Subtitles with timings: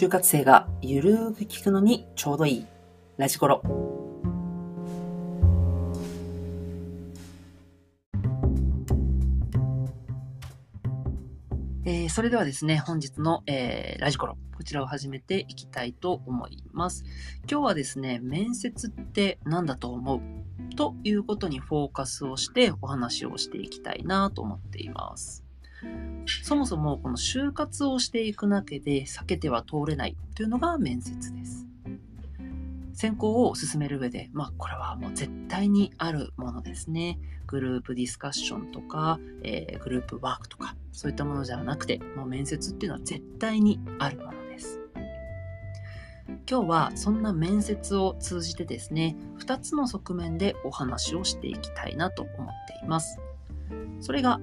[0.00, 2.66] 就活生がゆるーく聞くのにちょうどいい
[3.16, 3.60] ラジコロ。
[11.84, 17.04] えーそれではですね、本日の、えーラジコロ、こちらを始めていきたいと思います。
[17.50, 20.20] 今日はですね、面接って何だと思う？
[20.76, 25.44] ということにフォーカスをしてお話をしていきたいなと思っています。
[26.42, 31.66] そもそもこの就活をしていく中で避けては通れないというのが面接です。
[32.98, 37.18] 選考を進める上で、まあこれはもう絶対にあるものですね。
[37.46, 44.80] グループディスカッションとか、えーグループワークとか、そういったものじゃなくて、もう面接っていうのは絶対にあるものです。
[46.50, 53.20] 今日はそんな面接を通じてですね、2つの側面でお話をしていきたいなと思っています。
[54.00, 54.40] それが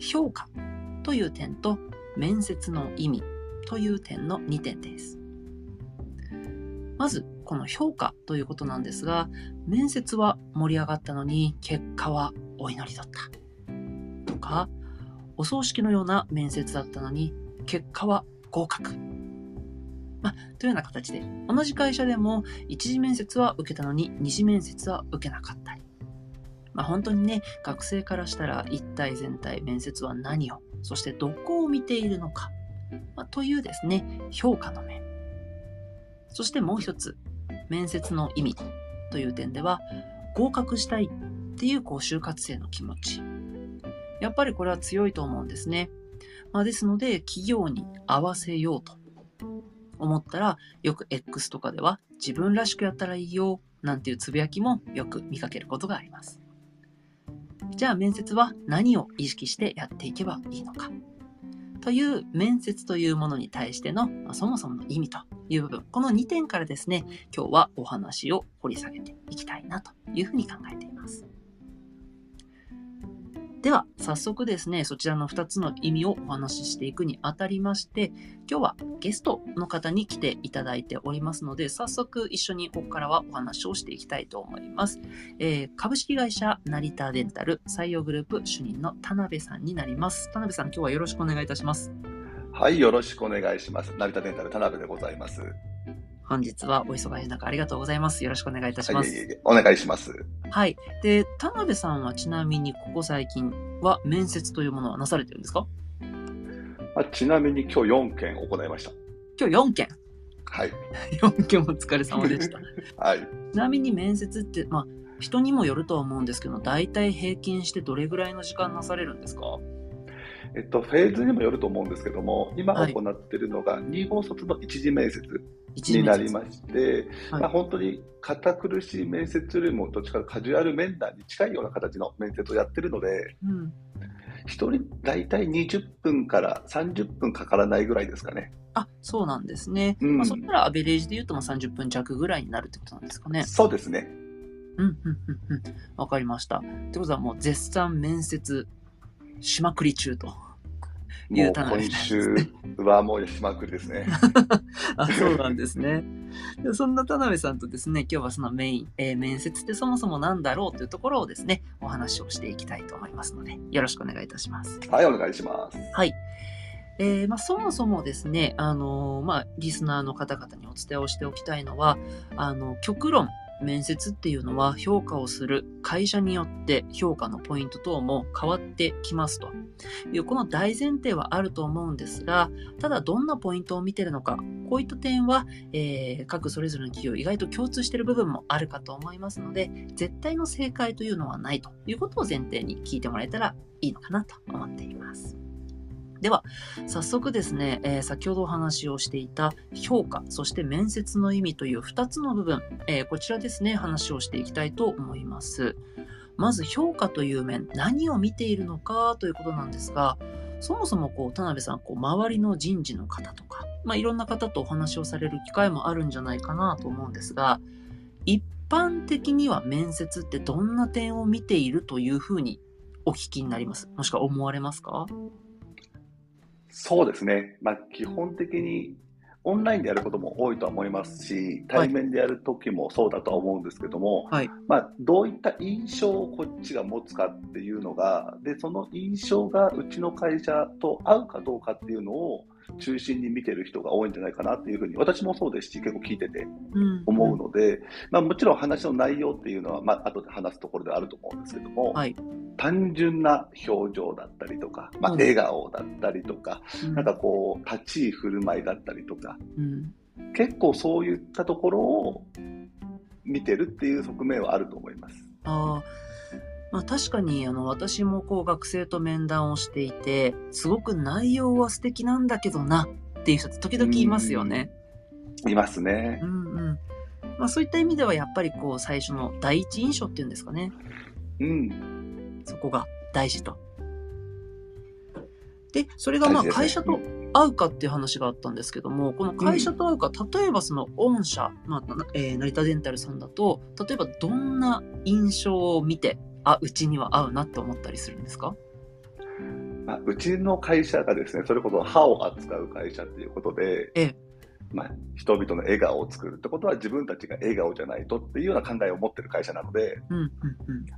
[0.00, 0.48] 評価
[1.08, 1.78] という点と
[2.18, 3.22] 面接の意味
[3.66, 5.18] という点の2点です。
[6.98, 9.30] まず、この評価ということなんですが、
[9.66, 14.30] 面接は盛り上がったのに結果はお祈りだった。
[14.30, 14.68] とか、
[15.38, 17.32] お葬式のような面接だったのに
[17.64, 18.94] 結果は合格。
[20.20, 25.80] ま、というような形で、同じ会社でも一次面接は受けたのに二次面接は受けなかったり。
[26.74, 32.50] ま、本当にね、学生からしたら一体全体面接は何を、そしてどこを見ているのか、
[33.16, 35.02] まあ、というですね、評価の面。
[36.28, 37.16] そしてもう一つ、
[37.68, 38.56] 面接の意味
[39.10, 39.80] という点では、
[40.34, 43.22] 合格したいっていうこう就活生の気持ち。
[44.20, 45.90] やっぱりこれは強いと思うんですね。
[46.52, 48.96] まあ、ですので、企業に合わせようと
[49.98, 56.40] 思ったら、よく X とかでは自分らしくやったらいいよなんていうつぶやきもよく見かけることがあります。
[57.76, 60.90] じゃあ面接は何を意識してやっていけばいいのか。
[61.80, 71.27] という面接というものに対しての、まあそもそもの意味という部分、この2点からですね、今日はお話を掘り下げていきたいなというふうに考えています。
[73.62, 78.12] では、早速ですね、そちらの2つの意味をお話ししていくにあたりまして、
[78.48, 85.00] 今日はゲストの方に来ていただいておりますので、早速一緒にここからはお話をしていきたいと思います。
[85.40, 90.30] えー株式会社成田デンタル採用グループ主任の田辺さんになります。
[90.32, 91.92] 田辺さん、今日はよろしくお願いいたします。
[92.52, 93.92] はい、よろしくお願いします。
[93.96, 95.42] 成田デンタル田辺でございます。
[96.28, 98.22] 本日はお忙しい中ありがとうございます。
[98.22, 99.10] よろしくお願いいたします。
[99.10, 100.12] はい、お願いします。
[100.50, 100.76] はい。
[101.02, 103.50] で、田辺さんはちなみにここ最近
[103.80, 105.66] は面接というものはなされてるんですか？
[106.94, 108.90] まあ、ちなみに今日4件行いました。
[109.40, 109.88] 今日4件。
[110.44, 110.72] はい。
[111.22, 112.58] 4件お疲れ様でした。
[113.02, 113.20] はい。
[113.52, 114.86] ちなみに面接って、まあ、
[115.20, 119.42] 人にもよるとは思うんですけど、大体平均してどれぐらいの時間なされるんですか？
[120.54, 125.22] えっと、フェーズにもよると思うんですけども、今はい行っているのが、2号卒の一次面接
[125.92, 133.72] になりまして、はいまあ、本当に堅苦しい面接よりも、どっちかカジュアル面談に近いような形の面接をやってるので、うん。
[134.46, 138.52] 1人大体20分から30分かからないぐらいですかね。
[138.74, 139.96] あ、そうなんですね。
[140.00, 143.44] うんまあ、そしたらアベレージで言うとまあ30分弱ぐらいになるってことなんですかね。
[143.44, 144.08] そうですね。
[144.78, 145.62] うん、うん、うん、うん。
[145.96, 146.58] わかりました。
[146.58, 148.66] ってことはもう絶賛面接
[149.40, 150.48] しまくり中と。
[151.30, 152.34] いもうう田辺今週
[152.78, 154.06] はもうしまくりですね。
[154.96, 156.02] あ、そうなんですね。
[156.62, 164.80] でそんな田辺さんとですね、今日はそのメイン、えー面接ってそもそもなんだろうというところをですね、お話をしていきたいと思いますので、よろしくお願いいたします。
[164.90, 165.78] はい、お願いします。
[165.92, 166.12] はい。
[166.98, 171.96] えーまあ、そもそもですね、あのーまあ、リスナーの方々にお伝えをしておきたいのは、
[172.36, 173.28] あの、極論、
[173.60, 179.50] 面接っていうのは評価をする会社によって評価のポイント等も変わってきますと
[180.12, 182.50] いう、この大前提はあると思うんですが、
[182.80, 184.38] ただどんなポイントを見てるのか、
[184.68, 195.47] こういった点は、えー各それぞれの企業意外と共通している部分もあるかと思いますので、絶対の正解というのはないということを前提に聞いてもらえたらいいのかなと思っています。
[196.20, 196.42] では、
[196.86, 205.76] 早速ですね、えー先ほどお話をしていた評価、そして面接の意味という2つの部分、えーこちらですね、話をしていきたいと思います。
[206.36, 210.16] まず評価という面、何を見ているのかということなんですが、
[210.60, 217.60] そもそもこう田辺さん、こう周りの人事の方とか、まあ、いろんな方とお話をされる機会もあるんじゃないかなと思うんですが、
[218.24, 222.60] 一般的には面接ってどんな点を見ているというふうに
[223.04, 223.88] お聞きになります？
[223.96, 225.06] もしくは思われますか？
[226.80, 227.56] そうですね。
[227.60, 228.96] まあ、基本的に
[229.42, 234.50] オンラインでやることも多いとは思いますし、対面でやるときもそうだとは思うんですけども、はい。
[234.68, 242.44] まあ、どういった印象をこっちが持つかっていうのが、で、その印象がうちの会社と合うかどうかっていうのを、
[242.78, 247.02] 中心に見てる人が多いんじゃないかなっていうふうに、私もそうですし、結構聞いててうん。
[247.06, 247.80] 思うので、
[248.10, 252.14] まあ、もちろん話の内容っていうのは、まあ後で話すところであると思うんですけども、はい。
[252.56, 255.18] 単純な表情だったりとか、まあ、うん。
[255.18, 256.94] 笑顔だったりとか、うん。
[256.94, 259.94] なんかこう、立ち居振る舞いだったりとか、うん。
[260.34, 262.22] 結構そういったところを
[263.24, 265.16] 見てるっていう側面はあると思います。
[265.44, 265.82] ああ、
[266.70, 272.88] まあ確かにあの私もこう学生と面談をしていて、すごく内容は素敵なんだけどな
[273.20, 274.70] っていう人って時々いますよね。
[275.46, 276.26] いますねう。
[276.26, 276.78] んうん。
[277.38, 280.72] まあそういった意味ではやっぱりこう最初の第一印象っていうんですかね。
[281.40, 282.42] うん。
[282.44, 283.56] そこが大事と。
[285.72, 286.98] で、それがまあ会社と
[287.32, 296.18] 会うかっていう話があったんですけども、この会社と会うか、例えばその御社、まあなえー成田デンタルさんだと、例えばどんな印象を見て、
[296.52, 298.54] あ、うちには合うなって思ったりするんですか？
[299.86, 304.16] まあ、うちの会社がですね、それこそ歯を扱う会社っていうことで、ええ
[304.72, 310.30] まあ、人々の笑顔を作るってことは自分たちが笑顔じゃないとっていうような考えを持ってる会社なので、うんうんうん。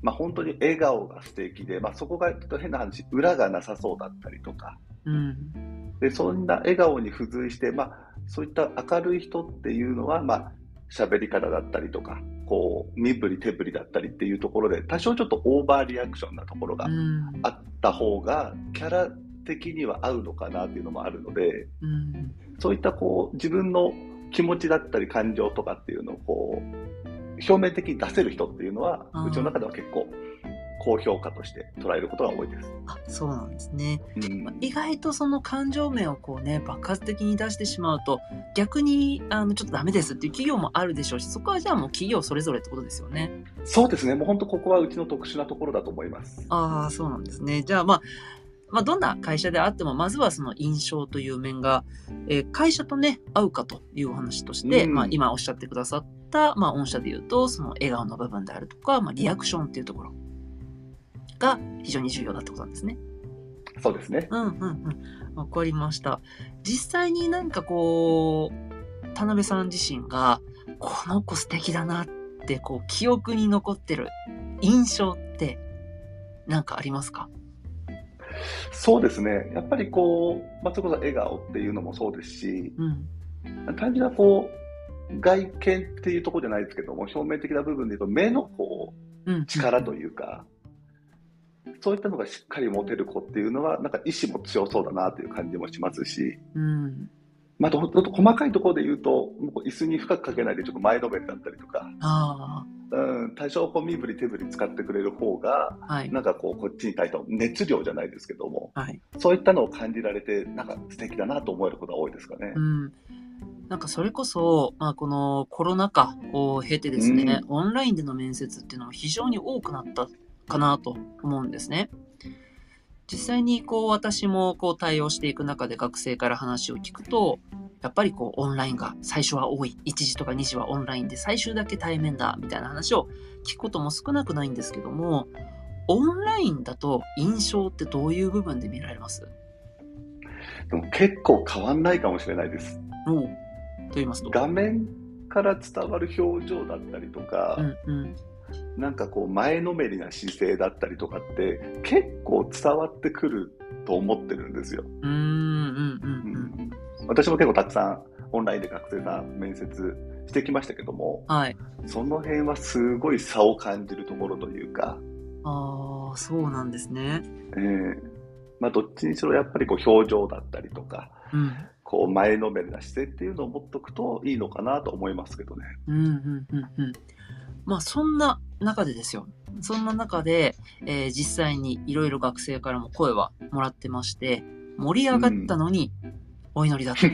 [0.02, 5.98] まあ、本当に笑顔が素敵で、まあ、そこがちょっと変な話、裏がなさそうだったりとか、うん。
[6.00, 10.52] でそんな笑顔に付随して、まあ、そういった明るい人っていうのは、まあ
[10.90, 17.40] 喋り方だったりとか、こう身振り手振りだったりっていうところで、多少ちょっとオーバーリアクションなところがうん。
[17.42, 19.08] あった方が、キャラ
[19.46, 22.32] 的には合うのかなっていうのもあるので、うん。
[22.58, 23.92] そういったこう自分の
[24.32, 26.80] 気持ちだったり感情とかっていうのをこう
[27.48, 30.06] 表面的に出せる人っていうのはうちの中では結構
[30.80, 32.72] 高評価として捉えることが多いです。
[32.86, 34.00] あ、そうなんですね。
[34.16, 38.20] うんまあ意外とその感情面をこうね、爆発的に出してしまうと、
[38.56, 43.30] 逆に、あの、ちょっとダメですっていう企業もあるでしょうし、そこはじゃあもう企業それぞれってことですよね。
[43.64, 46.46] そうですね、もう本当ここはうちの特殊なところだと思います。
[46.48, 47.62] ああ、そうなんですね。
[47.62, 48.02] じゃあまあ、
[48.70, 51.84] まあ、どんな会社であっても、まずはその印象という面が、
[52.28, 60.12] えー会社とね、合うかというお話として、うんまあ、今おっしゃってくださった、まあ、御社で言うと、その笑顔の部分であるとか、まあ、リアクションっていうところ
[61.40, 62.96] が非常に重要だってことなんですね。
[63.82, 64.28] そうですね。
[64.30, 64.66] うんうんう
[65.32, 65.34] ん。
[65.34, 66.20] わかりました。
[66.62, 70.40] 実際になんかこう、田辺さん自身が、
[70.78, 72.06] この子素敵だなっ
[72.46, 74.08] て、こう、記憶に残ってる
[74.60, 75.58] 印象って、
[76.46, 77.28] なんかありますか？
[78.72, 83.76] そうですね、やっぱりこう、まあ、それこそ笑顔っていうのもそうですし、うん。
[83.76, 84.48] 単純なこ
[85.10, 85.50] う外見っ
[86.02, 88.94] ていうところじゃないですけども、表面的な部分で言うと、目のこ
[89.26, 89.46] ううん。
[89.46, 90.44] 力というか、
[91.80, 97.10] そういったのがしっかり持てる子っていうのは、なんか意志も強そうだなという感じもしますし、うん。
[97.58, 106.10] まあ、どど細かいところで言うと、もう椅子に深くかけないでちょっと前のめりだったりとか、あうん、多少こう身振り手振り使ってくれる方が、あ、はい。
[106.10, 109.00] なんかこうこっちに対しての熱量じゃないですけども、はい。
[109.18, 112.60] そういったのを感じられて、なんか素敵だなと思えることが多いですかねう。
[112.60, 112.92] ん。
[113.68, 120.08] なんかそれこそ、まあ、このコロナ禍を経てですね、オンラインでの面接っていうのも非常に多くなった
[120.50, 121.88] かなと思うんですね。
[123.10, 127.38] 実際にこう私もこう対応していく中で学生から話を聞くと、
[127.80, 129.76] やっぱりこうオンラインが最初は多い。
[129.86, 133.08] 1時とか2時はオンラインで最終だけ対面だみたいな話を
[133.46, 135.26] 聞くことも少なくないんですけども、
[135.88, 139.26] オンラインだと印象ってどういう部分で見られます？
[140.70, 142.80] でも結構変わんないかもしれないです。
[143.08, 144.30] おうと言いますと？
[144.30, 144.86] 画面
[145.28, 148.16] から伝わる表情だったりとか、うんうん。
[148.76, 153.52] なんかこう前のめりな姿勢だったりとかって結構伝わってくる
[153.86, 154.84] と思ってるんですよ。
[155.02, 156.00] うーん、うん、
[157.00, 158.02] うん、私も結構たくさん
[158.32, 161.36] オンラインで学生さん面接してきましたけども、うん。
[161.36, 161.56] はい。
[161.86, 164.96] その辺はすごい差を感じるところというか、
[165.44, 167.22] ああ、そうなんですね。
[167.56, 168.20] えー
[168.60, 171.52] まあ、どっちにしろやっぱりこう表情だったりとか、うん。
[171.82, 175.64] こう前のめりな姿勢っていうのを持っとくといいのかなと思いますけどね。
[175.88, 176.92] うん、うん、うん、うん。
[177.64, 179.26] まあ、そんな中でですよ。
[179.60, 184.42] そんな中で、えー実際にいろいろ学生からも声はもらってまして、
[184.78, 185.92] 盛り上がったのに、
[186.54, 187.06] お祈りだと。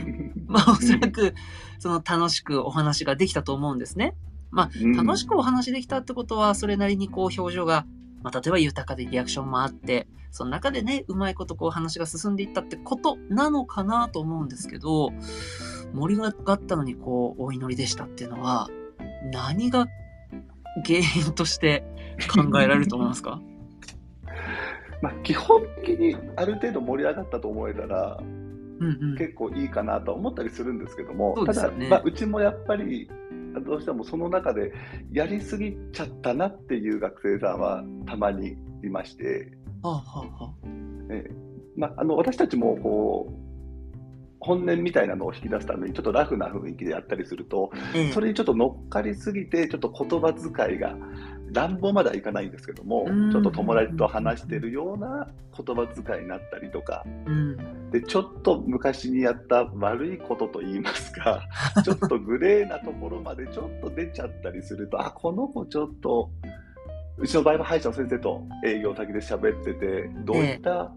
[0.47, 1.33] まあ、おそらく、
[1.79, 4.15] その楽しくお話ができたと思うんですね。
[4.49, 7.85] まあ、うん楽しくお話できたってことは、それなりにこう表情が、
[8.23, 15.11] まあ、例えば豊かでリアクションもあって、その中でね、うまいことこう話が進んでいったってことなのかなと思うんですけど、
[15.93, 18.69] 盛り上がったのにこう、お祈りでしたっていうのは、
[19.31, 19.87] 何が
[20.85, 21.83] 原因として
[22.33, 23.41] 考えられると思いますか？
[25.01, 28.19] まあ、基本的にある程度盛り上がったと思えたら
[28.79, 29.17] うんうん。
[29.17, 33.09] 結構いいかなとは思ったりするんですけども、ただ、まあ、うちもやっぱり
[33.65, 34.71] どうしてもその中で
[35.11, 40.03] やりすぎちゃったなっていう学生さんはたまにいまして、はあは
[40.39, 40.67] あはあ。
[41.09, 41.31] ええ
[41.75, 43.46] まあ、あの私たちもこう
[44.47, 50.95] 本音みたいなのを引き出すためにちょっとラフな雰囲気でやったりすると、ええそれにちょっと乗っかりすぎて、ちょっと言葉遣いが
[51.51, 57.89] 乱暴まではいかないんですけどもうん、ちょっと友達と話してるような言葉遣いになったりとか、うん。
[57.91, 61.43] で、ちょっと昔にやった悪いことと言いますか、
[61.83, 66.29] ちょっとグレーなところまでちょっと出ちゃったりすると、あ、この子ちょっと、
[67.17, 70.91] うちの場合は歯医者の先生と営業先で喋ってて、どういった、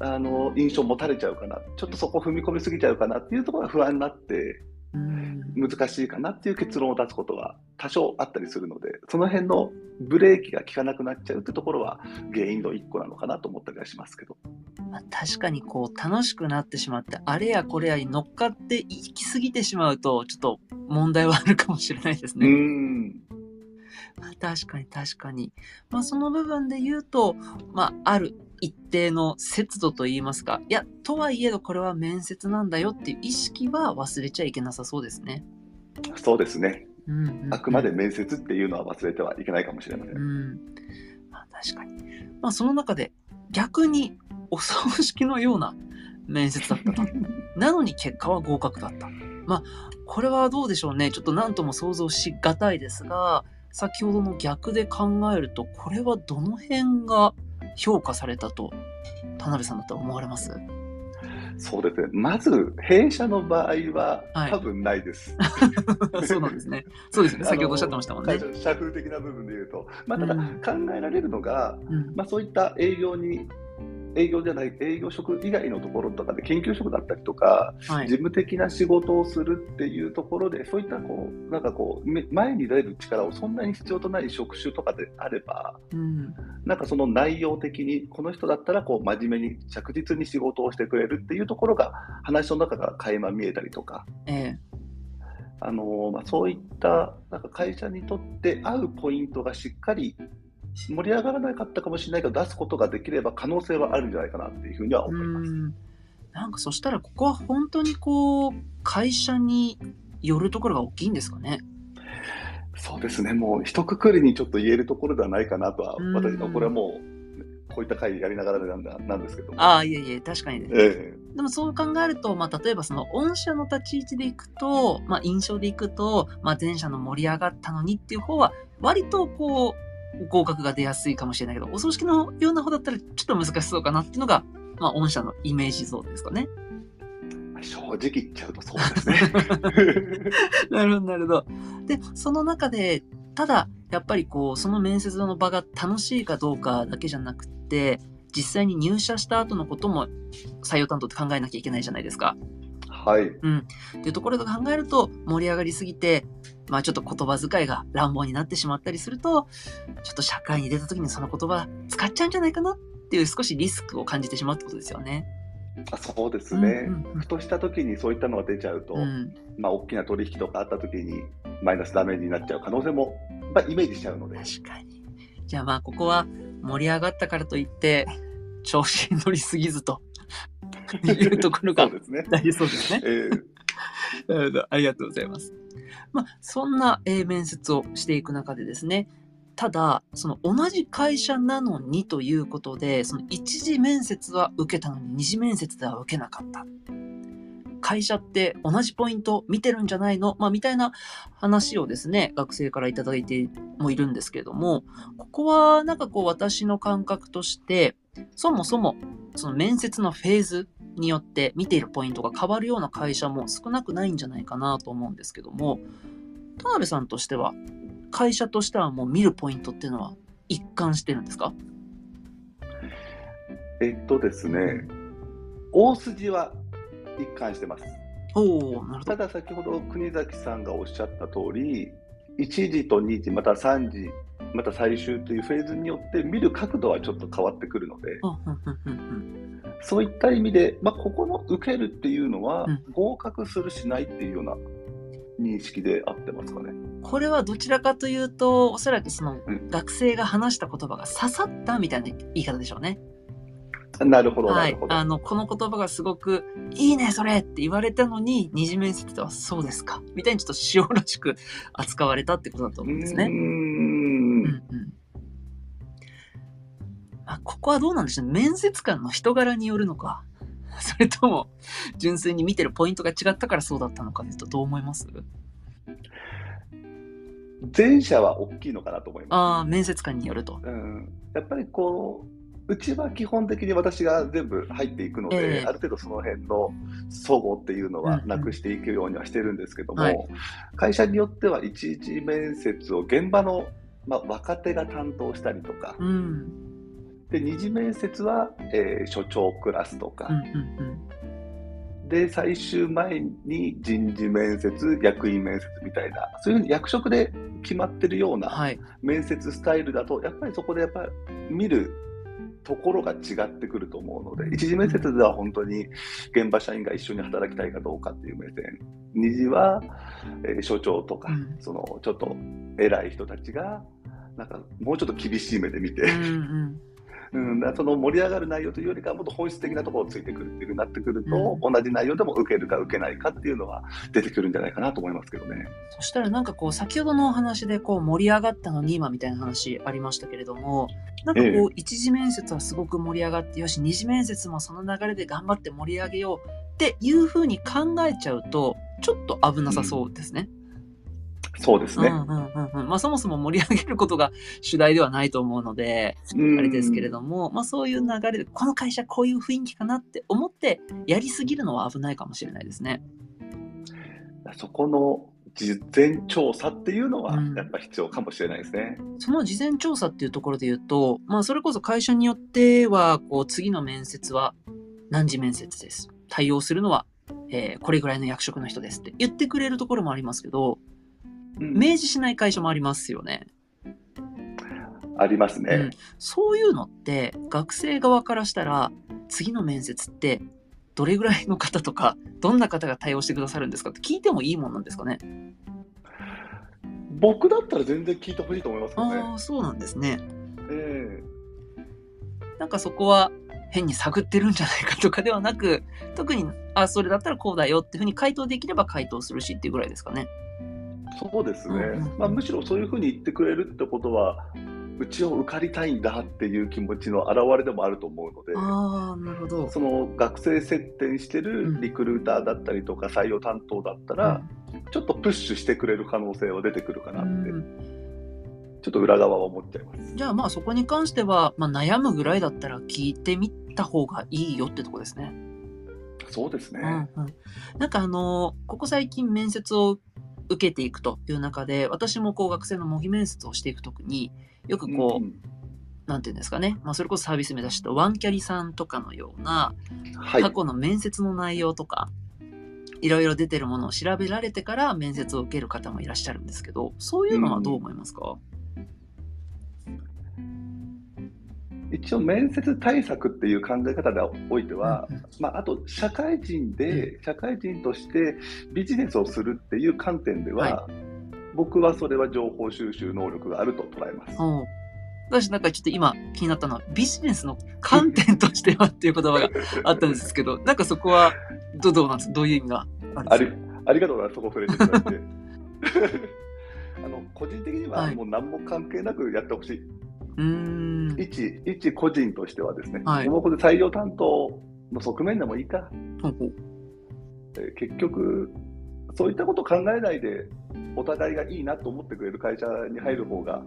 [0.00, 5.40] あの印象を持たれちゃうかな、ちょっとそこ踏み込みすぎちゃうかなっていうところが不安になって、うん。
[5.54, 12.00] 難しいかなっていう結論を出すことが多少あったりするので、その辺のブレーキが効かなくなっちゃうってところは
[12.32, 14.36] 原因の一個なのかなと思ったりはしますけど。
[14.90, 22.48] まあ、確かにこう楽しくなってしまってあれやこれやに乗っかっていきすぎてしまうとちょっと問題はあるかもしれないですうね。
[22.48, 23.08] ん。
[24.16, 25.52] まあ確かに確かに。
[25.90, 27.36] まあその部分で言うと、
[27.72, 35.44] まあある一定の節度と言いますか、いや、とはいえどこれは面接なんだよっていう意識は忘れちゃいけなさそうですね。
[36.16, 36.86] そうですね。
[37.06, 40.16] うんうんうんあくまで面接っていうのは忘れてはいけないかもしれません。
[40.16, 40.60] うん。
[41.30, 42.02] まあ確かに。
[42.40, 43.12] まあその中で
[43.50, 44.16] 逆に
[44.50, 45.74] お葬式のような
[46.26, 47.02] 面接だったと。
[47.56, 49.08] なのに結果は合格だった。
[49.46, 49.62] まあ
[50.06, 51.10] これはどうでしょうね。
[51.10, 57.34] ちょっと何とも想像しがたいですが、先ほどの逆で考えると、これはどの辺が
[57.80, 58.70] 評価されたと、
[59.38, 60.52] 田辺さんだと思われます？
[61.58, 62.08] そうですね。
[62.12, 65.36] まず、弊社の場合ははい多分ないです。
[66.24, 66.84] そうなんですね。
[67.10, 67.44] そうですね。
[67.44, 69.86] 先ほどおっしゃってましたもんね社風的な部分で言うと。
[70.06, 73.46] まあ、ただ、うん考えられるのが、うんまあ、そういった営業に、
[74.16, 78.14] 営業じゃない、営業職以外のところとかで研究職だったりとか、はい事。
[78.14, 86.34] 務的な仕事をするっていうところで、そういったこう、なんかこう、め前に出る力をそんなに必要とない職種とかであれば、うん。
[86.64, 94.70] なんかその内容的に、この人だったらこう真面目に着実に仕事をしてくれるっていうところが、話の中から垣間見えたりとか、ええ
[95.60, 100.16] あのーまあ、そういったなんか会社にとって合うポイントがしっかり
[100.74, 105.50] 盛り上がらなかったかもしれないけど、出すことができれば可能性はあるんじゃないかなっていうふうには思います。
[105.50, 105.74] うん
[106.32, 108.52] なんかそしたらここは本当にこう
[108.84, 109.76] 会社に
[110.22, 111.58] よるところが大きいんですかね？
[112.76, 117.00] そうですね、もう一括りにちょっと言えるところではないかなとは、うん私のこれはも
[117.68, 119.60] う、こういった会やりながらなんだなんですけども。
[119.60, 120.68] ああいえいえ確かにね。
[120.72, 129.89] えでもそう考えると、まあ、例えばその御社の立ち位置でいくと、まあ、印象でいくと、まあ、前者の盛り上がったのにっていう方は割とこう
[130.28, 134.44] 合格が出やすいかもしれないけどお葬式のような方だったらちょっと難しそうかなっていうのが、
[134.78, 136.48] まあ、御社のイメージ像ですかね。
[137.60, 139.20] え正直言っちゃうとそうですね。
[140.70, 141.46] なるほど、なるほど。
[141.86, 148.00] で、その中で、ただ、やっぱりこう、その面接の場が楽しいかどうかだけじゃなくて、
[148.34, 150.06] 実際に入社した後のことも
[150.64, 152.36] 採用担当って考えなきゃいけないじゃないですか。
[153.04, 153.28] はい。
[153.28, 156.24] っていうところで考えると、盛り上がりすぎて、
[156.68, 159.48] まあちょっと言葉遣いが乱暴になってしまったりすると、
[160.02, 162.78] ちょっと社会に出た時にその言葉使っちゃうんじゃないかなっ
[163.10, 165.26] ていう少しリスクを感じてしまうってことですよね。
[165.92, 166.86] あそうですね。
[166.88, 169.34] うんうんうんふとした時にそういったのが出ちゃうと、うん。
[169.58, 171.22] まあ、大きな取引とかあった時に
[171.62, 173.14] マイナスダメージになっちゃう可能性も、
[173.54, 174.36] まあ、イメージしちゃうので。
[174.36, 175.02] 確かに。
[175.46, 176.26] じゃあまあここは
[176.62, 178.06] 盛り上がったからといって、
[178.62, 180.00] 調子に乗りすぎずと
[180.96, 182.24] いうところがそうですね。
[182.30, 183.02] 大事そうですね。
[183.04, 183.42] えー
[184.26, 184.66] なるほど。
[184.68, 185.54] ありがとうございます。
[186.12, 189.08] まあ、そんな、えー面接をしていく中でですね、
[189.56, 196.66] ただ、その同じ会社なのにということで、その一次面接は受けたのに二次面接では受けなかった。
[197.80, 200.36] 会社って同じポイント見てるんじゃないの？
[200.38, 200.92] まあ、みたいな
[201.34, 204.84] 話をですね、学生からいただいてもいるんですけれども、
[205.16, 207.96] ここはなんかこう私の感覚として、
[208.36, 208.96] そもそも
[209.34, 215.78] その面接のフェーズによって見ているポイントが変わるような会社も少なくないんじゃないかなと思うんですけども、
[216.58, 217.54] 田辺さんとしては、
[218.10, 220.14] 会社としてはもう見るポイントっていうのは
[220.48, 221.52] 一貫してるんですか？
[223.80, 224.86] えっとですね、
[225.72, 226.52] 大筋は
[227.18, 227.84] 一貫してます。
[228.34, 229.04] おおなるほど。
[229.04, 231.90] ただ先ほど国崎さんがおっしゃった通り、
[232.38, 234.10] 1時と2時、また3時、
[234.52, 238.20] また最終というフェーズによって見る角度はちょっと変わってくるので、
[239.82, 244.56] そういった意味で、まあ、ここの受けるっていうのはうん合格するしないっていうような
[245.40, 246.72] 認識で合ってますかね。
[247.02, 253.00] これはどちらかというと、おそらくそのうん学生が話した言葉が刺さったみたいな言い方でしょうね。
[254.04, 254.86] なるほど、はないるほ。
[254.86, 254.94] ど。
[254.94, 256.44] あの、この言葉がすごく、
[256.74, 260.02] いいね、それって言われたのに、二次面接ではそうですか。
[260.14, 261.34] みたいにちょっと塩らしく
[261.72, 263.28] 扱われたってことだと思うんですね。
[267.34, 268.26] あ、ここはどうなんでしょう？
[268.26, 268.32] ね。
[268.32, 270.22] 面接官の人柄によるのか。
[270.80, 271.48] それとも、
[271.96, 275.06] 純粋に見てるポイントが違ったからそうだったのかですと、どう思います？
[277.76, 279.34] 前者は大きいのかなと思います。
[279.38, 280.60] ああ、面接官によると。
[280.62, 282.26] うん、やっぱりこ
[282.68, 286.72] う、うちは基本的に私が全部入っていくので、ええある程度その辺の
[287.10, 290.16] 齟齬っていうのはなくしていくようにはしてるんですけども、はい
[290.76, 293.66] 会社によっては一次面接を現場の、
[294.06, 296.46] まあ、若手が担当したりとか、うん。
[297.30, 300.28] で二次面接は、えー所長クラスとか、
[302.08, 307.32] で最終前に人事面接、役員面接みたいな、そういうふうに役職で
[307.62, 308.40] 決まってるよううん。
[308.40, 308.78] なはい。
[309.00, 311.92] 面接スタイルだと、やっぱりそこでやっぱり見る
[312.64, 315.86] ところが違ってくると思うので、一次面接では本当に
[316.34, 318.78] 現場社員が一緒に働きたいかどうかっていう目線、
[319.14, 319.80] 二次は、
[320.44, 322.36] えー所長とか、うんそのちょっと
[322.78, 323.82] 偉い人たちが、
[324.36, 326.36] なんかもうちょっと厳しい目で見て、うんう
[326.76, 326.80] ん。
[327.32, 335.66] うん、その盛り上がる内容というよりかはもっと本質的なところをついてくるっていうふうになってくると、う同じ内容でも受けるか受けないかっていうのは出てくるんじゃないかなと思いますけどね。
[335.90, 340.88] そしたらなんかこう、先ほどのお話でこう盛り上がったのに今みたいな話ありましたけれども、
[341.24, 350.48] なんかこええう、一次面接はすごく盛り上がって、よし、二次面接もその流れで頑張って盛り上げようっていうふうに考えちゃうと、ちょっと危なさそうですね。
[351.58, 352.08] そうですね。
[352.08, 352.88] うんうんうんうん。
[352.88, 354.30] まあそもそも盛り上げることが
[354.60, 363.02] 主題ではないと思うので、うんあれですけれども、まあそういう流れで、この会社こういう雰囲気かなって思って、やりすぎるのは危ないかもしれないですね。
[364.56, 368.98] そこの事前調査っていうのはうんやっぱ必要かもしれないですね。
[369.18, 374.54] その事前調査っていうところで言うと、まあそれこそ会社によっては、こう次の面接は
[375.10, 376.08] 何時面接です。
[376.28, 377.06] 対応するのは、
[377.50, 380.89] えーこれぐらいの役職の人ですって言ってくれるところもありますけど、うん
[381.60, 383.46] 明示しない会社もありますよね。
[385.18, 388.90] ありますうんね。、そういうのって学生側からしたら
[389.28, 390.40] 次の面接って
[390.94, 395.18] どれぐらいの方とかどんな方が対応してくださるんですかって聞いてもいいもんなんですかね
[397.10, 399.20] 僕だったら全然聞いてほしいと思いますよね。
[399.20, 400.18] ああそうなんですね
[400.70, 401.22] え
[402.58, 403.30] なんかそこは
[403.70, 405.82] 変に探ってるんじゃないかとかではなく
[406.14, 410.49] 特にあそれだったらこうだよっていうふうに回答できれば回答するしっていうぐらいですかねえ
[411.18, 414.46] そうですね、うんうんうんまあ、むしろそういうふうに言ってくれるってことは、
[414.98, 418.52] うちを受かりたいんだっていう気持ちの表れでもあると思うので。
[418.54, 424.42] ああなるほどその学生接点してうんるリクルーターだったりとか採用担当だったら、
[424.90, 428.00] ちょっとプッシュしてくれる可能性は出てくるかなって、うん
[428.82, 430.16] ちょっと裏側は思っちゃいます。
[430.16, 435.32] じゃあまあそこに関しては、まあ、悩むぐらいだったら聞いてみた方がいいよってとこですね。
[436.30, 437.08] そうですね。
[437.16, 437.34] うんうん、
[437.78, 439.98] なんかあのここ最近面接を
[440.50, 444.30] 受けていくという中で私もこう学生の模擬面接をしていくときに
[444.66, 445.34] よくこう、ん
[446.06, 449.74] なんていうんですかね、まあ、それこそサービス目指しとワンキャリさんとかのような
[450.16, 450.42] はい。
[450.42, 452.08] 過去の面接の内容とか、
[453.00, 458.36] いろいろ出てるものを調べられてから面接を受ける方もいらっしゃるんですけどそういうのはどう思いますか、
[461.92, 468.36] 一応面接対策っていう考え方でおいては、まあ、あと社会人で、社会人として
[468.72, 470.86] ビジネスをするっていう観点では、
[471.54, 474.36] 僕はそれは情報収集能力があると捉えます。
[474.40, 474.64] うん。
[475.30, 479.48] 私なんかちょっと今気になったのはビジネスの観点としてはっていう言葉が
[479.84, 481.32] あったんですけど、 なんかそこは
[481.82, 482.32] どどうなんです？
[482.32, 483.82] どういう意味があるんありですか？
[483.86, 485.20] ありがとうございます、そこ触れていただいて。
[487.02, 488.14] あの個人的にははい。
[488.14, 489.82] もう何も関係なくやってほしい、
[490.40, 491.20] うーん。
[491.20, 493.28] 一一個人としてはですね、はい。
[493.28, 494.50] もうこれ採用担当
[494.92, 495.88] の側面でもいいか、
[496.22, 496.70] ほえー
[497.76, 498.50] 結局、
[499.14, 500.46] そういったことを考えないで、
[500.96, 503.62] お互いがいいなと思ってくれる会社に入る方が、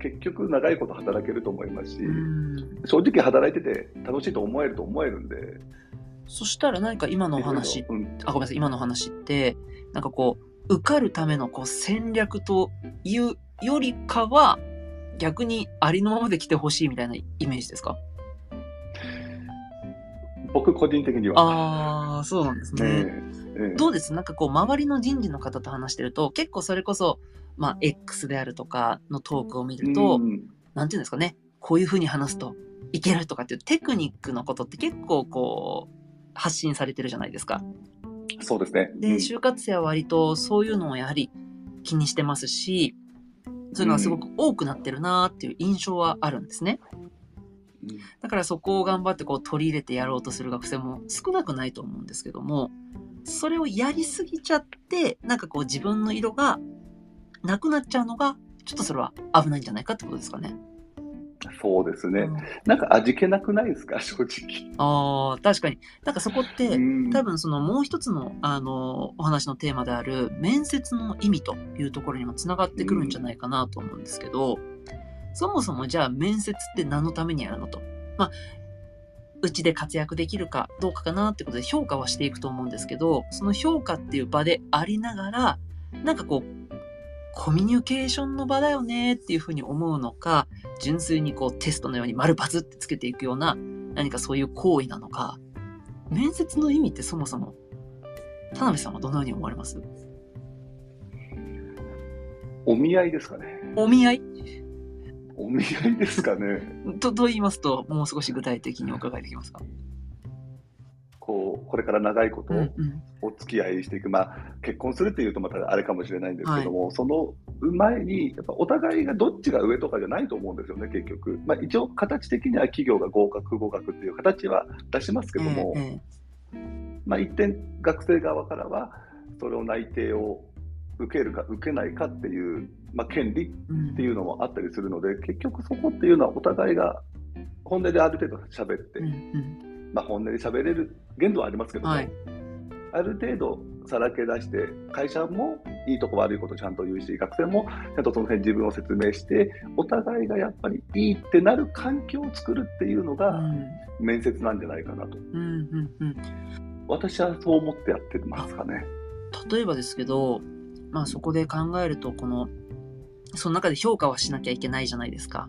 [0.00, 2.00] 結局、長いこと働けると思いますし、
[2.86, 5.60] 正直働いてて楽しいと思えると思えるんで、
[6.26, 9.56] そしたら何か今のお話、うん、あ、ごめんなさい、今のお話って、
[9.92, 12.70] なんかこう、受かるためのこう戦略と
[13.04, 14.58] いうよりかは、
[15.18, 17.96] 逆にありのままで来てほしいみたいなイメージですか？
[20.52, 21.40] 僕、個人的には。
[21.40, 22.82] ああ、そうなんですね。
[22.86, 24.12] ええどうです？
[24.14, 27.18] なんかこう、周りの人事の方と話してると、結構それこそ、
[27.56, 30.42] まあ、X であるとかのトークを見ると、うん
[30.72, 32.54] なんていうんですかね、こういうふうに話すと
[32.92, 37.60] いけるとかっていうテクニックのことって結構こう、発信されてるじゃないですか。
[38.40, 38.92] そうですね。
[38.96, 41.28] で、就活生は割とそういうのをやはり
[41.82, 42.94] 気にしてますし、
[43.72, 46.80] そういうのがすごく多くなってるなーっていう印象はあるんですね。
[46.92, 47.10] うん
[48.20, 52.70] だからそこを頑張ってこう取り入れてやろうとする学生も少なくないと思うんですけども、
[53.24, 56.58] それをやりすぎちゃって、なんかこう自分の色が
[57.42, 60.54] なくなっちゃうのが、ちょっとそれは危ないんじゃないかってことですかね。
[61.60, 62.22] そうですね。
[62.22, 64.72] うんなんか味気なくないですか、 正直。
[64.78, 65.78] ああ、確かに。
[66.04, 74.58] なんかそこって、うん多分そのもう一つの、あの、お話のテーマである面接の意味というところにもつながってくるんじゃないかなと思うんですけど、
[75.34, 77.80] そもそもじゃあ面接って何のためにやるのと。
[78.16, 78.30] まあ、
[79.42, 85.58] うちで活躍できるかどうかかなってことで評価はしていくと思うんですけど、その評価っていう場でありながら、
[86.04, 86.59] なんかこう、
[87.34, 90.46] コミュニケーションの場だよねっていうふうに思うのか、
[90.80, 93.54] 純粋にこうテストのように丸×ってつけていくような
[93.94, 95.38] 何かそういう行為なのか、
[96.10, 97.54] 面接の意味ってそもそも、
[98.54, 99.80] 田辺さんはどのように思われます？
[102.66, 103.60] お見合いですかね。
[103.76, 104.22] お見合い？
[105.36, 106.60] お見合いですかね。
[107.00, 109.62] と、と言いますと、もう少し具体的にお伺いできますか？
[111.70, 112.72] これから長いことうんうん。
[113.22, 121.38] お付き合いしていく、まあ、結婚するっていうとまたあれかもしれないんですけども、その前に、やっぱお互いがどっちが上とかじゃないと思うんですよね、結局。
[121.46, 126.00] まあ、一応、形的には企業が合格、合格っていう形は出しますけども、え
[126.54, 126.60] え
[127.06, 128.90] まあ、一点、学生側からは、
[129.38, 130.42] それを内定を
[130.98, 137.02] 受けるか受けないかっていう、まあ、権利うんっていうのもあったりするので、結局そこっていうのはお互いが
[137.64, 142.10] 本音である程度喋って、うんうんまあ、本音で喋れる限度はありますけども、はい
[142.92, 153.68] ある程度さらけ出して、会社もいいとこ悪いことちゃんと言うし、学生もちゃんとその辺自分を説明して、お互いがやっぱりいいってなる環境を作るっていうのうがん
[154.00, 155.18] 面接なんじゃないかなと。
[155.18, 156.16] うんうんうん
[156.88, 158.84] 私はそう思ってやってますかね。
[159.48, 160.40] 例えばですけど、
[160.90, 162.48] まあそこで考えると、この、
[163.36, 165.48] その中で評価はしなきゃいけないじゃないですか。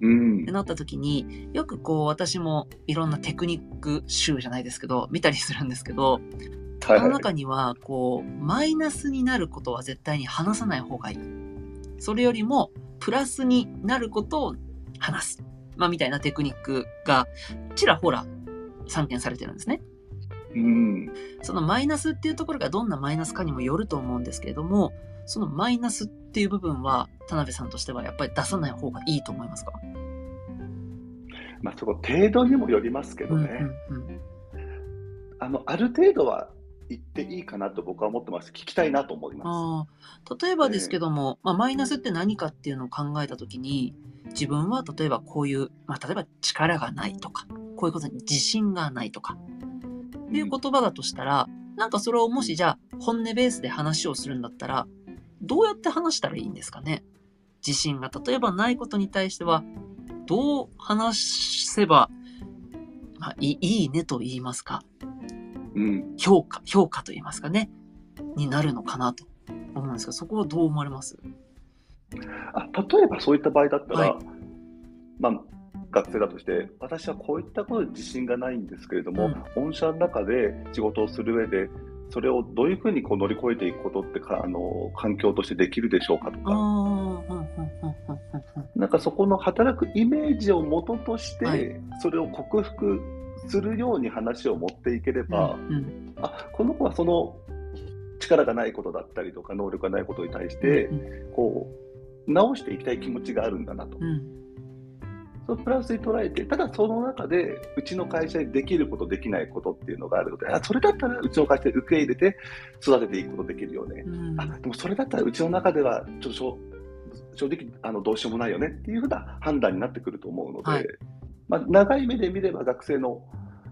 [0.00, 0.52] うんって。
[0.52, 6.20] なった時に、よくこう私もいろんなテクニック集じゃないですけど、見たりするんですけど、
[6.82, 7.10] そのはい。
[7.10, 11.18] 中には、こう、マイナスになることは絶対に話さない方がいい。
[11.98, 14.56] それよりも、プラスになることを
[14.98, 15.44] 話す。
[15.76, 17.26] まあ、みたいなテクニックが、
[17.74, 18.26] ちらほら
[18.86, 19.80] 散見されてるんですね。
[20.54, 21.12] うん。
[21.42, 24.92] そのマイナスっていうところがどんなマイナスかにもよると思うんですけれども、
[25.28, 29.72] そのマイナスっていう部分は、田辺さんとしてはやっぱり出さない方がいいと思いますか？
[31.62, 33.60] まあ、そこ程度にもよりますけどね。
[33.90, 34.20] うんうん
[35.40, 36.50] あの、ある程度は
[36.88, 38.50] 言っていいかなと僕は思ってます。
[38.50, 43.94] 聞きたいなと思いまああ例えばですけども、まあ、マイナスって何かっていうのを考えたときに
[44.30, 50.18] 自分は例えばこういう、まあ、例えば力がないとかこういうことに自信がないとかす。
[50.18, 54.86] っていう言葉だとしたらなんかそれをもしじゃあ本音ベースで話をするんだったら
[55.42, 57.04] どうやって話したらいいんですかね？
[57.66, 58.10] 自信が。
[58.24, 59.62] 例えばないことに対しては
[60.26, 62.10] どう話せば、
[63.18, 64.82] まあ、いいねと言いますか？
[65.74, 66.14] うん。
[66.16, 67.70] 評価評価と言いますかね？
[68.36, 69.24] になるのかなと
[69.74, 71.18] 思うんですがそこはどう思われます？
[72.54, 74.24] あ例えばそういった場合だったら、はい。
[75.20, 75.32] まあ、
[75.90, 81.68] 学生だとして、私はこういったことで自信がないんですけれども、御社の中で仕事をする上で、
[82.10, 86.52] それをどういうふうにこう乗り越えていくことってかあの環境としてできるでしょうかとか、
[88.74, 91.80] なんかそこの働くイメージを元として、はい。
[92.00, 93.00] それを克服
[93.48, 96.14] するように話を持っていければ、うんうん。
[96.22, 97.36] あこの子はその
[98.20, 101.32] 力がないことだったりとか、能力がないことに対して、うん。
[101.34, 101.68] こ
[102.26, 103.98] う直していきたい気持ちがあるんだなと。
[104.00, 104.38] うん
[105.48, 112.36] そのプラスに捉えて、ただその中で、うちの会社にできること、できないことっていうのがあるので、あそれだったらうちの会社で受け入れて
[112.82, 114.02] 育てていくことできるよね。
[114.06, 114.38] うん。
[114.38, 116.58] あでもそれだったらうちの中ではちょっと
[117.34, 120.86] 正直あのどうしようもないよねっていうふうな判断になってくると思うので、はい。
[121.48, 123.22] まあ、長い目で見れば学生の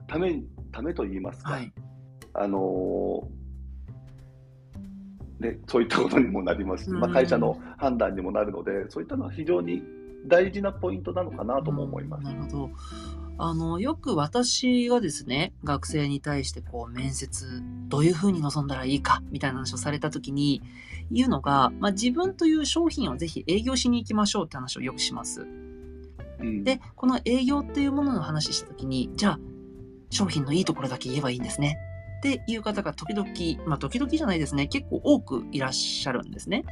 [0.06, 1.70] ためにためといいますか、はい。
[2.32, 3.36] あのー
[5.40, 9.82] ね、そういったことにもなりますし、まあ、うん会社の判断にもなるので、そういったのは非常に
[10.26, 12.24] 大事なポイントなのかなとも思います。
[12.24, 12.70] なるほど。
[13.38, 20.62] あの、よく私がですね、学生に対してこう、面接、どういうふうに臨んだらいいか、みたいな話をされたときに、
[21.10, 25.42] 言うのが、まあ、自分という商品をぜひ営業しに行きましょうって話をよくします。
[25.42, 29.38] うんで、この営業っていうものの話したときに、じゃあ、
[30.10, 31.78] 商品のいいところだけ言えばいいんですね。
[32.18, 33.28] っていう方が時々、
[33.68, 36.64] まあ時々じゃないですね、結構多くいらっしゃるんですね。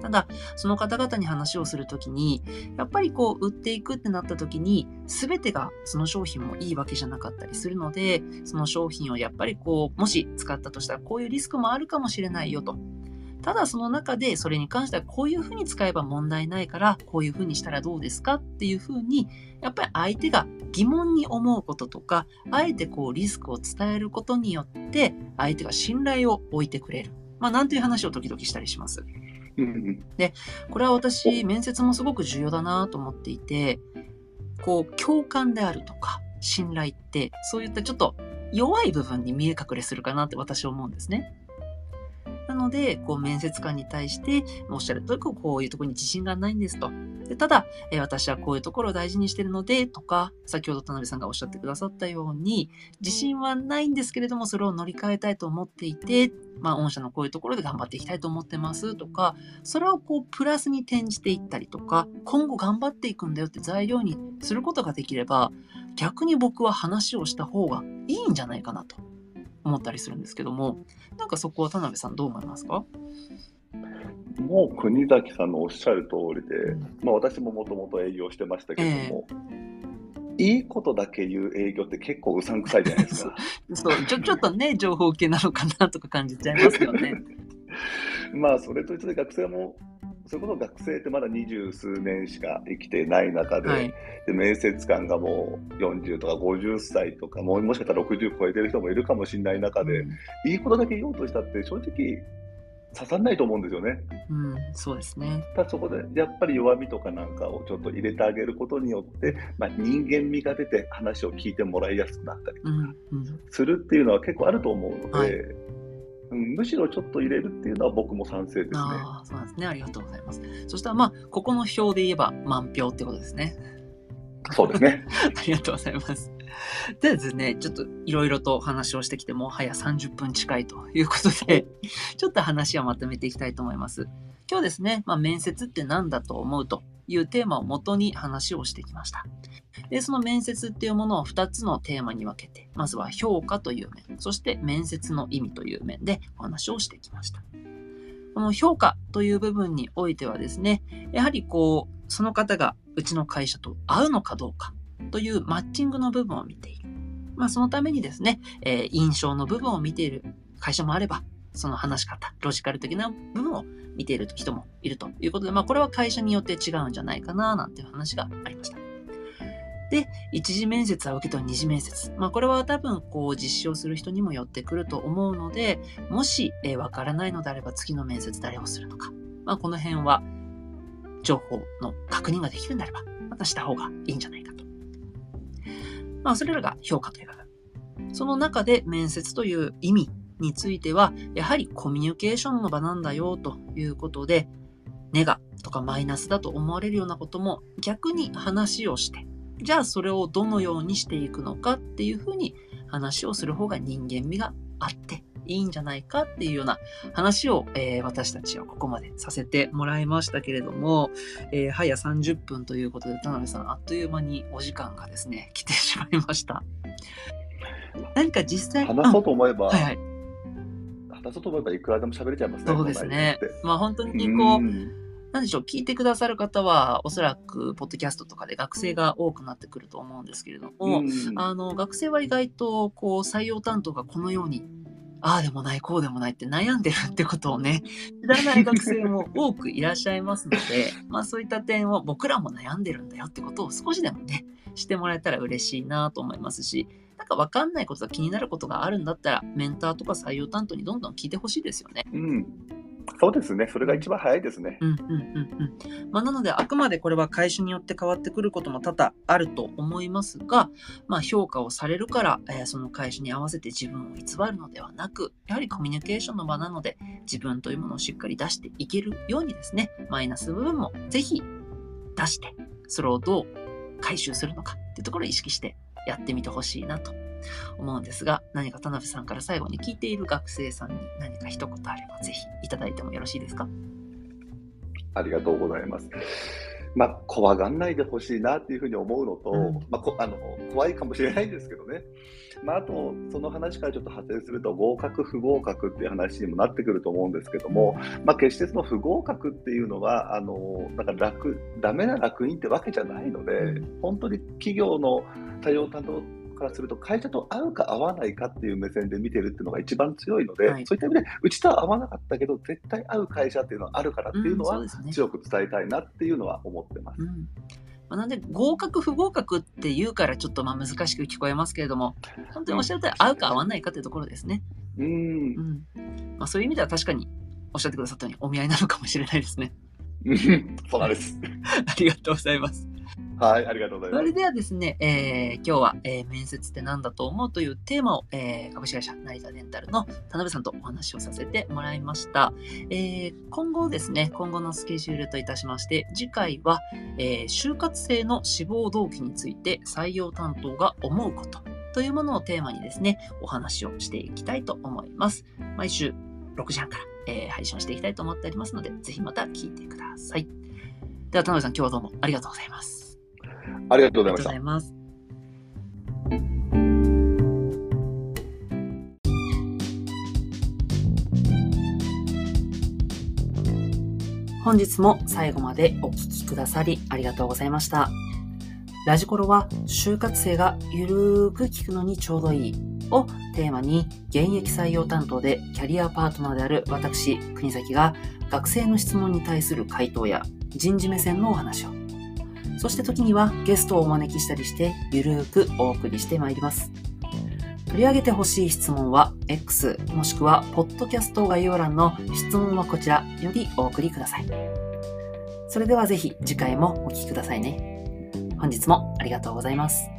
[0.00, 2.42] ただ、その方々に話をするときに、
[2.76, 12.78] やっぱりこう、売っていくってなったときに、すべてがその商品もいいわけじゃなかったりするので、その商品をやっぱりこう、もし使ったとしたら、こういうリスクもあるかもしれないよと。
[13.42, 19.28] ただその中でそれに関してはこういうふうに使えば問題ないからこういうふうにしたらどうですかっていうふうに
[19.60, 27.12] やっぱり相手が疑問に思うこととかあえてこうリスクを伝えることによって相手が信頼を置いてくれる。
[27.38, 29.06] まあなんていう話を時々したりします。
[30.16, 30.32] で
[30.70, 33.80] これは私、面接もすごく重要だなと思っていて、
[34.62, 38.14] こう、共感であるとか、信頼って、そういったちょっと
[38.52, 41.47] 弱い部分に見え隠れするかなって私は思うんですね。
[42.48, 46.90] なので、こう、面接官に対して、おっしゃるとおり、こういうところに自信がないんですと。
[47.28, 56.32] でただ、えー私はこういうところを大事にしてるので、とか、先ほど田辺さんがおっしゃってくださったように、自信はないんですけれども、それを乗り換えたいと思っていて、
[56.62, 65.52] まあ、御社のこういうところで頑張っていきたいと思ってますとか、それをこう、プラスに転じていったりとか、今後頑張っていくんだよって材料にすることができれば、
[65.96, 68.96] 逆に僕は話をした方がいいんじゃないかなと
[69.68, 70.84] 思ったりするんですけども、
[71.16, 72.84] なんかそこは田辺さんどう思いますか？
[74.40, 79.26] もう国崎さんのおっしゃる通りで、まあ、私ももともと営業してましたけども、
[80.38, 83.36] いいことだけ言う営業って結構うさんくさいじゃないですか。
[83.74, 87.14] そう、ちょ、ちょっとね、情報系なのかなとか感じちゃいますよね。
[88.32, 89.74] まあそれと一緒で学生も
[90.28, 93.92] それこそ学生ってまだ二十数年しか生きてない中で,、はい。
[94.26, 100.04] で面接官がもう40とか50歳とかもうもしかしたら60超えてる人もいるかもしれない中で、
[100.46, 102.22] いいことだけ言おうとしたって正直
[102.94, 104.00] 刺さんないと思うんですよね。
[104.30, 105.44] うん、そうですね。
[105.54, 113.40] ただそこでやっぱり弱みとかなんかをちょっと入れてあげることによって、まあ、人間味が出て話を聞いてもらいやすくなったりうん、うん。
[113.50, 115.67] するっていうのは結構あると思うので、はい
[116.30, 118.78] うん、むしろちょっと入れるっていうのは僕も賛成ですね。
[118.78, 119.66] ああ、そうですね。
[119.66, 120.42] ありがとうございます。
[120.66, 123.56] そしたら、まあ、ここの表で言えば満票ってことですね。
[124.52, 125.06] そうですね。
[125.36, 126.32] ありがとうございます。
[127.00, 131.66] でですね、ちょっといろいろと話をしてきて、もはや30分近いということで、
[132.16, 134.08] ちょっと話をまとめていきたいと思います。
[134.50, 139.24] 今日ですね、まあ、面接って何だと思うというテーマをもとに話をしてきました。
[139.90, 147.42] で、その面接っていうものを2つのテーマに分けて、まずは評価という面、そして面接の意味という面でお話をしてきました。
[148.34, 154.74] この評価という部分においてはですね、やはりこう、その方がうちの会社と合うのかどうか
[155.10, 156.88] というマッチングの部分を見ている。
[157.36, 160.24] まあそのためにですね、えー印象の部分を見ている
[160.60, 161.22] 会社もあれば、
[161.58, 163.64] その話し方、ロジカル的な部分を
[163.96, 168.78] 見ている人もいるということで、まあこれは会社によって違うんじゃないかな、なんていう話がありました。
[169.90, 172.12] で、一次面接は受けと二次面接。
[172.16, 179.10] まあこれは多分こう実施をする人にもよってくると思うので、もしえーわからないのであれば次の面接誰をするのか。
[179.44, 180.22] まあこの辺は
[181.24, 184.64] 情報の確認ができるんであれば、またした方がいいんじゃないかと。
[186.22, 188.14] まあそれらが評価という部分。
[188.14, 190.10] その中で面接という意味
[190.40, 194.48] については、やはりコミュニケーションの場なんだよということで、
[195.12, 199.26] ネガとかマイナスだと思われるようなことも逆に話をして、
[199.62, 202.54] じゃあそれをどのようにしていくのかっていうふうに
[202.88, 206.78] 話をする方が人間味があっていいんじゃないかっていうような
[207.14, 211.10] 話を、えー私たちはここまでさせてもらいましたけれども、
[211.52, 216.62] えー、早30分ということで田辺さんあっという間にお時間がですね来てしまいました。
[218.14, 219.72] 何か実際話そうと思えば、うん。
[219.72, 220.17] はいはい
[221.22, 222.72] 話そうと思えばいくらでも喋れちゃいますね。
[222.72, 223.38] そうですね。
[223.62, 224.60] まあ本当にこう、
[225.32, 231.32] なんでしょう、聞いてくださる方は、おそらく、ポッドキャストとかで学生が多くなってくると思うんですけれども、うん。
[231.36, 234.64] あの、学生は意外と、こう、採用担当がこのように、
[235.20, 237.82] ああでもない、こうでもないって悩んでるってことをね、
[238.22, 252.04] 知らない学生も多くいらっしゃいますので、 まあそういった点を僕らも悩んでるんだよってことを少しでもね、してもらえたら嬉しいなと思いますし、なんかわかんないことが気になることがあるんだったら、メンターとか採用担当にどんどん聞いてほしいですよね。
[252.12, 252.46] うん。
[253.20, 253.66] そうですね。
[253.72, 254.78] それが一番早いですね。
[254.80, 256.10] うんうんうんうん。
[256.12, 260.70] まあ、なので、あくまでこれは会社によって変わってくることも多々あると思いますが、
[261.08, 271.42] まあ、評価をされるから、えーその会社に合わせて自分を偽るのではなく、やはりコミュニケーションの場なので、自分というものをしっかり出していけるようにですね、マイナス部分もぜひ
[272.14, 272.54] 出して、
[272.88, 273.46] それをどう
[274.00, 275.76] 回収するのかっていうところを意識して
[276.10, 277.12] やってみてほしいなと
[277.78, 283.68] 思うんですが、何か田辺さんから最後に聞いている学生さんに何か一言あればぜひいただいてもよろしいですか？
[285.14, 286.08] ありがとうございます。
[286.94, 289.74] まあ、怖がんないでほしいなっていうふうに思うのと、うん。
[289.90, 290.36] まあ、こあの
[290.72, 292.02] 怖いかもしれないんですけどね、
[292.64, 300.54] まあ、あと、その話からちょっと派生すると、合格、不合格っていう話にもなってくると思うんですけども、まあ、決してその不合格っていうのは、あの
[300.96, 303.98] なんか楽、ダメな楽印ってわけじゃないので、うん。
[304.02, 305.22] 本当に企業の
[305.60, 306.22] 対応担当
[306.58, 317.22] からすると、会社と合うか合わないかっていう目線で見てるっていうのが一番強いので、はいそういった意味で、うちとは合わなかったけど、絶対合う会社っていうのはあるからっていうのは強く伝えたいなっていうのは思ってます。
[317.22, 317.48] うん
[318.08, 322.16] まあ、なんで合格不合格って言うからちょっとまあ難しく聞こえますけれども
[322.54, 324.62] 本当におっしゃる通り合うか合わないかというところですね、
[324.96, 327.28] うんう、んまあ、そういう意味では確かに
[327.74, 329.72] おっしゃってくださったようにお見合いなのかもしれないですね。
[330.90, 331.38] そうなんです。
[331.86, 332.88] ありがとうございます。
[333.38, 334.20] はい、ありがとうございます。
[334.20, 342.52] それではですね、えー今日は、えー面接って何だと思うというテーマを、えー株式会社成田デンタルの田辺さんとお話をさせてもらいました。
[342.90, 346.80] えー今後ですね、今後のスケジュールといたしまして、次回は、
[347.18, 351.60] えー就活生の志望動機について採用担当が思うこと
[351.94, 355.44] というものをテーマにですね、お話をしていきたいと思います。
[355.76, 356.12] 毎週
[356.56, 360.48] 6時半から、えー配信していきたいと思っておりますので、ぜひまた聞いてください。
[361.30, 363.07] では、田辺さん、今日はどうもありがとうございます。
[363.88, 364.54] ありがとうございましたりがとうござ。
[364.54, 364.98] います。
[374.64, 378.10] 本日も最後までお聞きくださりありがとうございました。
[379.06, 382.74] ラジコロは就活生がゆるーく聞くのにちょうどいい
[383.10, 383.24] を
[383.54, 388.14] テーマに現役採用担当でキャリアパートナーである私、国崎が
[388.50, 391.97] 学生の質問に対する回答や人事目線のお話を
[392.78, 396.90] そして時にはゲストをお招きしたりしてゆるーくお送りしてまいります。
[397.86, 404.46] 取り上げてほしい質問は X もしくはポッドキャスト概要欄の質問はこちらよりお送りください。
[405.68, 408.30] それではぜひ次回もお聴きくださいね。
[408.58, 410.17] 本日もありがとうございます。